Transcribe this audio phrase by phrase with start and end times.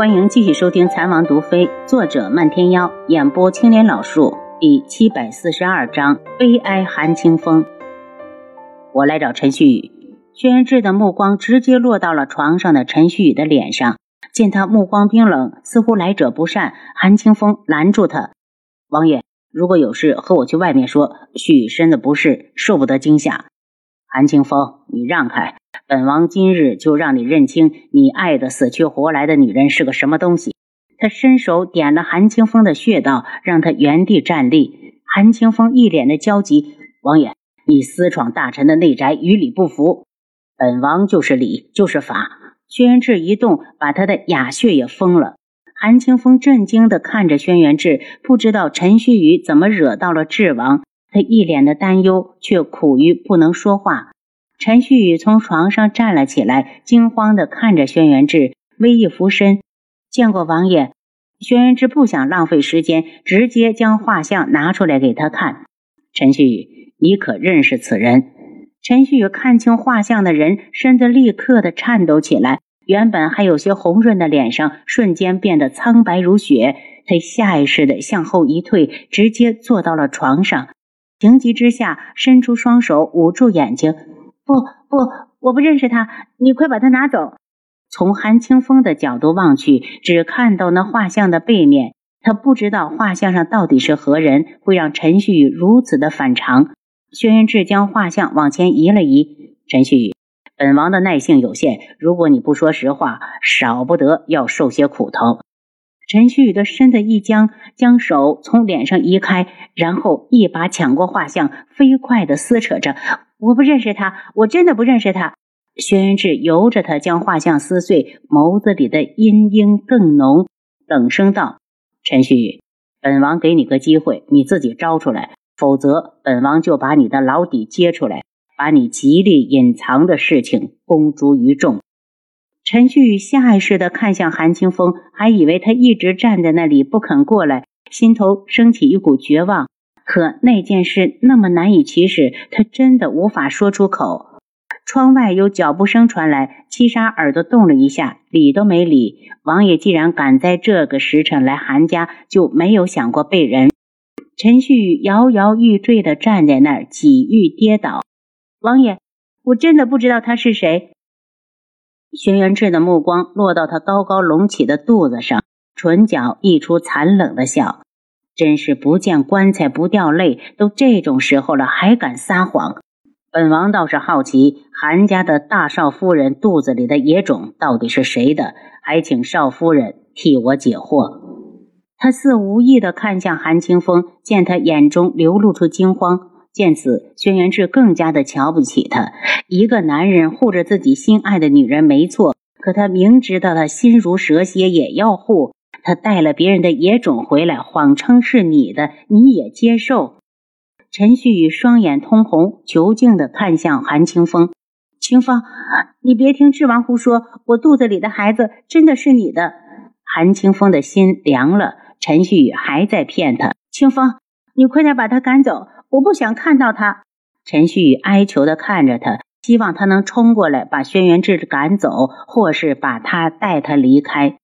[0.00, 7.66] 欢迎继续收听《残王毒妃》，作者漫天妖，演播青莲老树，第七百四十二章：悲哀寒清风。
[8.94, 9.90] 我来找陈旭宇。
[10.32, 13.98] 轩辕志的目光直接落到了床上的陈旭宇的脸上，
[14.32, 16.72] 见他目光冰冷，似乎来者不善。
[16.94, 18.30] 韩清风拦住他
[18.88, 19.22] ：“王爷，
[19.52, 21.14] 如果有事，和我去外面说。
[21.34, 23.44] 旭宇身子不适，受不得惊吓。”
[24.08, 25.56] 韩清风，你让开！
[25.90, 30.54] 本王今日就让你认清你爱的死去活来的女人是个什么东西。
[30.98, 35.02] 他伸手点了韩清风的穴道，让他原地站立。
[35.04, 37.32] 韩清风一脸的焦急：“王爷，
[37.66, 40.06] 你私闯大臣的内宅，与理不符。
[40.56, 42.38] 本王就是理，就是法。”
[42.70, 45.34] 轩辕志一动，把他的哑穴也封了。
[45.74, 50.84] 韩清风震惊的看着轩辕志，不知道陈旭宇怎么惹到了智王。
[51.10, 54.12] 他一脸的担忧，却苦于不能说话。
[54.60, 59.62] 陈旭宇从床上站了起来，惊慌的看着轩辕志，微一俯身，
[60.10, 60.92] 见过王爷。
[61.38, 65.64] 轩辕志不想浪费时间，直接将画像拿出来给他看。
[66.12, 68.32] 陈旭宇，你可认识此人？
[68.82, 76.76] 陈旭宇看清画像的人，身子立刻的颤抖起来，原本还有些红润的脸上，瞬间变得苍白如雪。
[77.06, 80.68] 他下意识的向后一退，直接坐到了床上。
[81.18, 83.94] 情急之下，伸出双手捂住眼睛。
[84.50, 84.96] 不不，
[85.38, 87.34] 我不认识他，你快把他拿走。
[87.88, 91.94] 从韩清风的角度望去，只看到那画像的背面。
[92.20, 96.70] 他不知道画像上到底是何人，会让陈旭宇如此的反常。
[97.12, 99.56] 轩辕志将画像往前移了移。
[99.68, 100.14] 陈旭宇，
[100.56, 105.38] 本王的耐性有限，如果你不说实话，少不得要受些苦头。
[106.08, 112.96] 陈旭宇的身子一僵，将手从脸上移开，然后一把抢过画像，飞快的撕扯着。
[113.40, 115.34] 我不认识他，我真的不认识他。
[115.76, 120.46] 轩辕志由着他将画像撕碎，眸子里的阴阴更浓，
[120.86, 121.58] 冷声道
[122.04, 122.60] ：“陈旭宇，
[123.00, 128.24] 本王给你个机会，你自己招出来，否则本王就把你的老底揭出来，
[128.58, 131.80] 把你极力隐藏的事情公诸于众。”
[132.62, 139.66] 陈旭宇下意识地看向韩清风，还以为他一直站在那里不肯过来，心头升起一股绝望。
[140.10, 144.40] 可那件事那么难以启齿，他真的无法说出口。
[144.84, 149.28] 窗外有脚步声传来，七杀耳朵动了一下，理都没理。
[149.44, 153.70] 王爷既然敢在这个时辰来韩家，就没有想过被人。
[154.36, 158.00] 陈旭摇摇欲坠地站在那儿，几欲跌倒。
[158.58, 158.98] 王爷，
[159.44, 160.90] 我真的不知道他是谁。
[162.18, 165.44] 轩辕彻的目光落到他高高隆起的肚子上，
[165.76, 167.82] 唇角溢出残冷的笑。
[168.34, 172.76] 真是不见棺材不掉泪，都这种时候了还敢撒谎。
[173.32, 178.54] 本王倒是好奇，韩家的大少夫人肚子里的野种到底是谁的？
[178.82, 181.20] 还请少夫人替我解惑。
[181.96, 186.30] 他似无意地看向韩清风，见他眼中流露出惊慌。
[186.52, 189.12] 见此，轩辕志更加的瞧不起他。
[189.46, 195.52] 一个男人护着自己心爱的女人没错，可他明知道他心如蛇蝎，也要护。
[195.82, 200.16] 他带了别人的野种回来，谎称是你的，你也接受？
[200.90, 204.50] 陈旭宇双眼通红，求敬的看向韩清风
[204.98, 205.42] ：“清风，
[206.00, 209.54] 你别听智王胡说，我肚子里的孩子真的是你的。”
[210.04, 211.74] 韩清风的心凉了。
[212.00, 214.14] 陈旭宇还在骗他，清风，
[214.54, 215.68] 你快点把他赶走。
[215.90, 217.02] 我不想看到他。
[217.44, 224.38] 陈旭宇哀求的看着他，希望他能冲过来把轩辕志赶走，或是把他带他离开。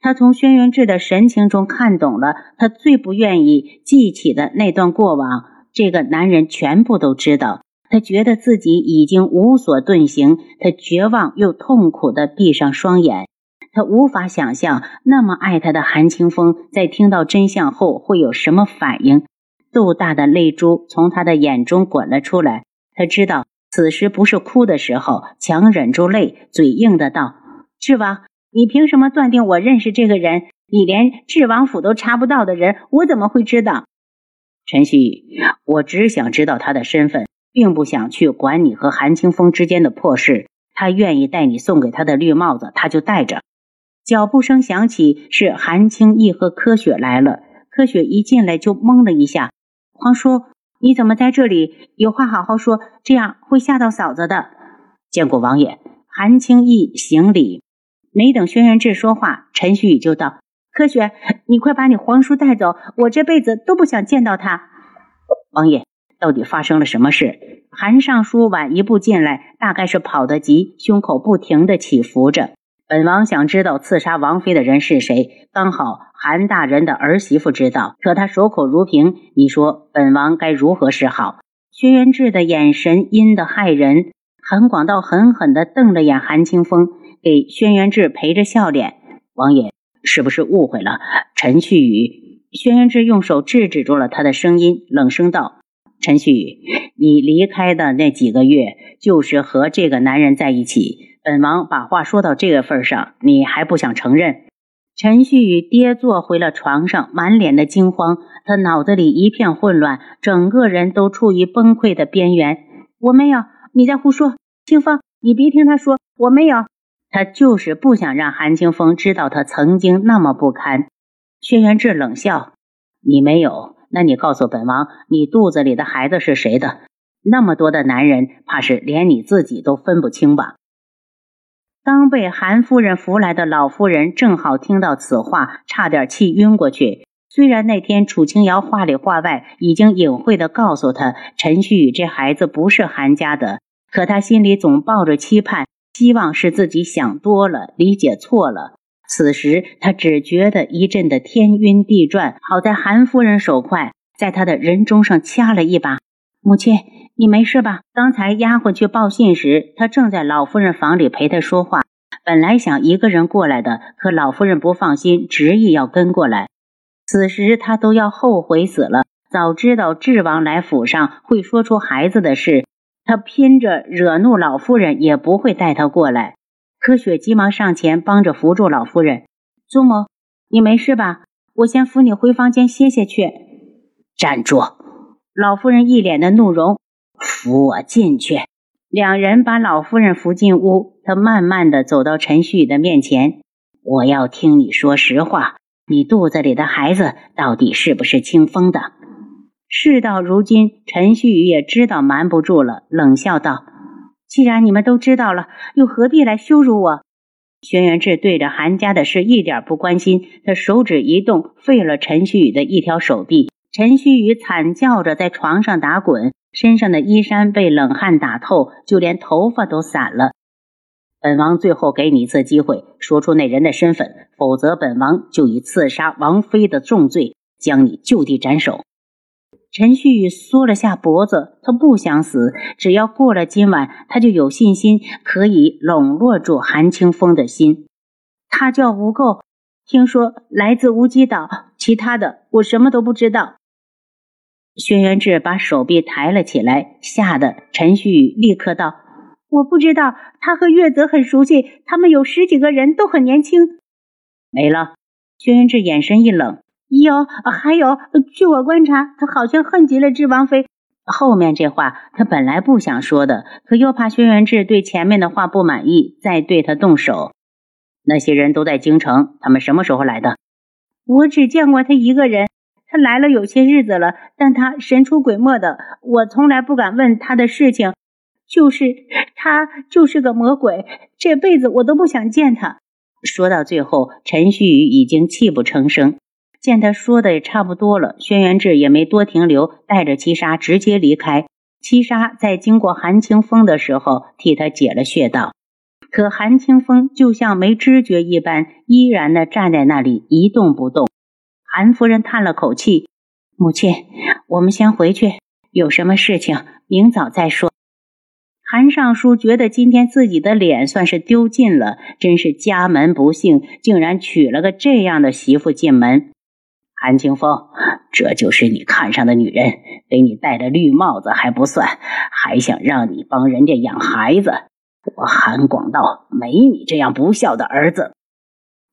[0.00, 7.60] 他从轩辕志的神情中看懂了，他最不愿意记起的那段过往，这个男人全部都知道。
[7.90, 13.26] 他觉得自己已经无所遁形，他绝望又痛苦的闭上双眼。
[13.72, 19.24] 他无法想象，那么爱他的韩清风，在听到真相后会有什么反应。
[19.72, 27.34] 豆大的泪珠从他的眼中滚了出来，他知道此时不是哭的时候，强忍住泪，嘴硬的道
[27.78, 28.22] ：“智王，
[28.52, 30.42] 你凭什么断定我认识这个人？
[30.66, 33.86] 你连智王府都查不到的人，我怎么会知道？”
[34.66, 35.24] 陈旭，
[35.64, 40.46] 我只想知道他的身份，并不想去管你和韩清风之间的破事。
[40.74, 43.42] 他愿意带你送给他的绿帽子，他就戴着。
[44.04, 47.40] 脚步声响起，是韩青义和柯雪来了。
[47.70, 49.50] 柯雪一进来就懵了一下。
[49.92, 50.42] 皇叔，
[50.80, 51.74] 你怎么在这里？
[51.96, 54.46] 有话好好说，这样会吓到嫂子的。
[55.10, 57.62] 见过王爷，韩青义行礼。
[58.12, 60.40] 没等轩辕志说话，陈旭宇就道
[60.74, 61.12] ：“柯雪，
[61.46, 64.68] 你快把你皇叔带走，我这辈子都不想见到他。”
[65.52, 65.84] 王爷，
[66.18, 67.38] 到底发生了什么事？
[67.70, 72.50] 韩尚书晚一步进来，大概是跑得急，胸口不停的起伏着。
[72.88, 79.14] 本王想知道刺杀王妃的人是谁，刚好韩大人的儿媳妇知道，可她守口如瓶。
[79.36, 81.38] 你说本王该如何是好？
[81.70, 84.06] 轩辕志的眼神阴得骇人。
[84.42, 86.88] 韩广道狠狠地瞪了眼韩清风，
[87.22, 88.94] 给轩辕志陪着笑脸。
[89.34, 89.72] 王爷
[90.02, 90.98] 是不是误会了？
[91.34, 92.40] 陈旭宇。
[92.52, 95.60] 轩辕志用手制止住了他的声音，冷声道
[96.02, 96.58] ：“陈旭宇，
[96.96, 104.46] 你离开的那几个月，就是和这个男人在一起。”本王把话说到这个份上，你还不想承认？
[104.96, 112.58] 陈旭宇跌坐回了床上，满脸的惊慌，他脑子里一片混乱，整个人都处于崩溃的边缘。
[112.98, 114.34] 我没有，你在胡说，
[114.66, 116.64] 清风，你别听他说，我没有。
[117.10, 120.86] 他就是不想让韩清风知道他曾经那么不堪。
[121.40, 122.52] 轩辕志冷笑
[123.04, 126.80] ：“你没有，那你告诉本王，你肚子里的孩子是谁的？
[127.22, 130.54] 那么多的男人，怕是连你自己都分不清吧？”
[131.82, 137.06] 刚被韩夫人扶来的老夫人正好听到此话，差点气晕过去。
[137.30, 143.60] 虽然那天楚清瑶话里话外已经隐晦的告诉她陈旭宇这孩子不是韩家的，
[143.90, 148.74] 可她心里总抱着期盼，希望是自己想多了，理解错了。
[149.08, 152.36] 此时她只觉得一阵的天晕地转。
[152.48, 155.98] 好在韩夫人手快，在她的人中上掐了一把，
[156.40, 156.76] 母亲。
[157.16, 157.80] 你没事吧？
[157.92, 161.82] 刚才丫鬟去报信时，他正在老夫人房里陪她说话。
[162.24, 166.48] 本来想一个人过来的，可老夫人不放心，执意要跟过来。
[167.06, 169.02] 此时他都要后悔死了。
[169.30, 172.64] 早知道智王来府上会说出孩子的事，
[173.10, 176.36] 他拼着惹怒老夫人也不会带他过来。
[176.78, 179.24] 柯雪急忙上前帮着扶住老夫人
[179.68, 180.06] ：“祖母，
[180.48, 181.24] 你没事吧？
[181.56, 183.32] 我先扶你回房间歇歇去。”
[184.16, 184.60] 站住！
[185.34, 186.78] 老夫人一脸的怒容。
[187.18, 188.42] 扶我进去。
[188.88, 193.40] 两人把老夫人扶进屋，她慢慢的走到陈旭宇的面前。
[193.82, 195.56] 我要听你说实话，
[195.88, 198.92] 你肚子里的孩子到底是不是清风的？
[199.72, 203.64] 事到如今，陈旭宇也知道瞒不住了，冷笑道
[204.26, 205.46] ：“既然你们都知道了，
[205.76, 207.04] 又何必来羞辱我？”
[207.62, 213.48] 轩辕志对着韩家的事一点不关心，他手指一动，废了陈旭宇的一条手臂。
[213.70, 216.32] 陈旭宇惨叫着在床上打滚。
[216.52, 220.32] 身上的衣衫被冷汗打透，就连头发都散了。
[221.20, 228.80] 本王最后给你一次机会，说出那人的身份，否则本王就以刺杀王妃的重罪将你就地斩首。
[229.72, 237.86] 陈旭缩了下脖子，他不想死，只要过了今晚，他就有信心可以笼络住韩清风的心。
[238.48, 239.42] 他叫吴垢，
[239.86, 243.54] 听说来自无极岛，其他的我什么都不知道。
[244.74, 248.96] 轩辕志把手臂抬了起来，吓得陈旭宇立刻道
[249.50, 253.78] ：“我不知道，他和月泽很熟悉，他们有十几个人都很年轻。”
[254.50, 254.94] 没了。
[255.38, 256.58] 轩辕志眼神一冷
[256.98, 257.96] ：“有，还有，
[258.34, 260.66] 据我观察，他好像恨极了智王妃。”
[261.06, 267.32] 后面这话他本来不想说的，可又怕轩辕志对前面的话不满意，再对他动手。
[268.04, 270.36] 那些人都在京城，他们什么时候来的？
[271.06, 272.48] 我只见过他一个人。
[272.92, 277.92] 他来了有些日子了，但他神出鬼没的，我从来不敢问他的事情。
[278.48, 278.84] 就是
[279.36, 280.84] 他就是个魔鬼，
[281.16, 282.78] 这辈子我都不想见他。
[283.22, 286.16] 说到最后，陈旭宇已经泣不成声。
[286.60, 291.46] 见他说的也差不多了，轩辕志也没多停留，带着七杀直接离开。
[291.80, 295.54] 七杀在经过韩清风的时候，替他解了穴道，
[296.10, 301.08] 可韩清风就像没知觉一般，依然的站在那里一动不动。
[301.64, 303.08] 韩夫人叹了口气
[303.56, 303.94] ：“母亲，
[304.46, 305.32] 我们先回去，
[305.70, 307.70] 有什么事情明早再说。”
[308.70, 316.30] 韩尚书觉得今天自己的脸算是丢尽了，真是家门不幸，竟然娶了个这样的媳妇进门。
[317.02, 317.68] 韩清风，
[318.12, 319.72] 这就是你看上的女人，
[320.10, 321.88] 给你戴了绿帽子还不算，
[322.30, 324.52] 还想让你帮人家养孩子。
[325.16, 328.12] 我韩广道没你这样不孝的儿子。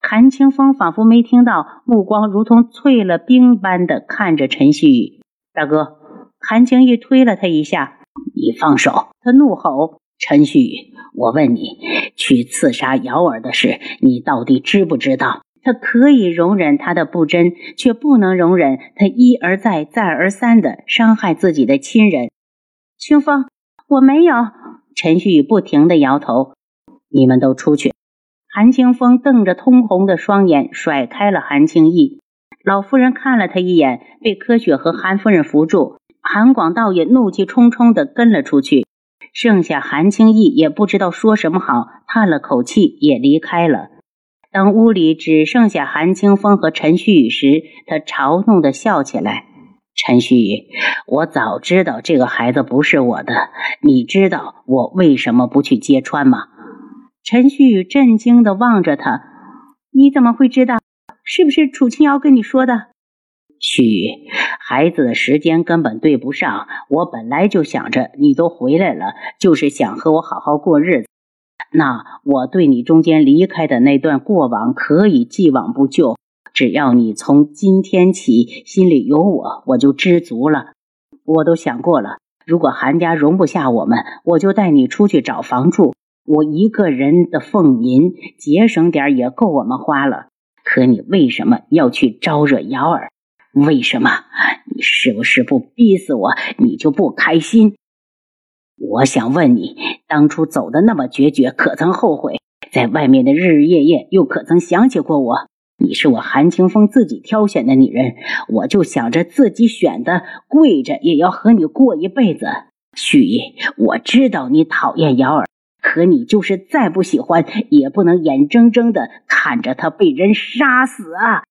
[0.00, 5.20] 韩清风仿佛没听到，目光如同淬了冰般的看着陈旭宇
[5.52, 5.96] 大哥。
[6.38, 7.98] 韩青玉推了他一下
[8.32, 11.78] ：“你放手！”他怒吼：“陈旭宇，我问你，
[12.16, 22.30] 去刺杀瑶儿的事，你到底知不知道？”他可以容忍他的不真，却不能容忍他一而再、再而三的伤害自己的亲人。
[22.96, 23.44] 清风，
[23.86, 24.32] 我没有。
[24.96, 26.54] 陈旭不停的摇头
[27.12, 27.92] ：“你们都出去。”
[28.50, 32.22] 韩清风瞪着通红的双眼，甩开了韩青义。
[32.64, 35.98] 老夫人看了他一眼，被柯雪和韩夫人扶住。
[36.22, 38.86] 韩广道也怒气冲冲地跟了出去。
[39.34, 43.90] 剩下韩青义也不知道说什么好，叹了口气也离开了。
[44.58, 49.44] 当屋里只剩下韩清风和陈旭宇时，他嘲弄的笑起来
[49.94, 50.66] ：“陈旭宇，
[51.06, 53.50] 我早知道这个孩子不是我的，
[53.80, 56.38] 你知道我为什么不去揭穿吗？”
[57.22, 59.22] 陈旭宇震惊的望着他
[59.94, 60.78] ：“你怎么会知道？
[61.22, 62.88] 是不是楚清瑶跟你说的？”
[63.62, 64.10] 旭宇，
[64.58, 66.66] 孩子的时间根本对不上。
[66.88, 71.08] 我本来就想着你都回来了，就是想和我好好过日子。
[71.70, 76.16] 那我对你中间离开的那段过往可以既往不咎，
[76.54, 80.72] 只要你从今天起心里有我，我就知足了。
[81.24, 85.94] 我都想过了，如果韩家容不下我们，我就带你出去找房住。
[86.24, 90.28] 我一个人的俸银节省点也够我们花了。
[90.64, 93.10] 可你为什么要去招惹瑶儿？
[93.52, 94.10] 为什么？
[94.74, 97.76] 你是不是不逼死我，你就不开心？
[98.80, 99.74] 我想问你，
[100.06, 102.38] 当初走的那么决绝，可曾后悔？
[102.70, 105.34] 在外面的日日夜夜，又可曾想起过我？
[105.78, 108.14] 你是我韩清风自己挑选的女人，
[108.48, 112.46] 我就想着自己选的，跪着也要和你过一辈子。
[112.94, 115.46] 旭夜，我知道你讨厌瑶儿，
[115.82, 121.42] 可你就是再不喜欢，也不能眼睁睁的看着她被人杀死啊！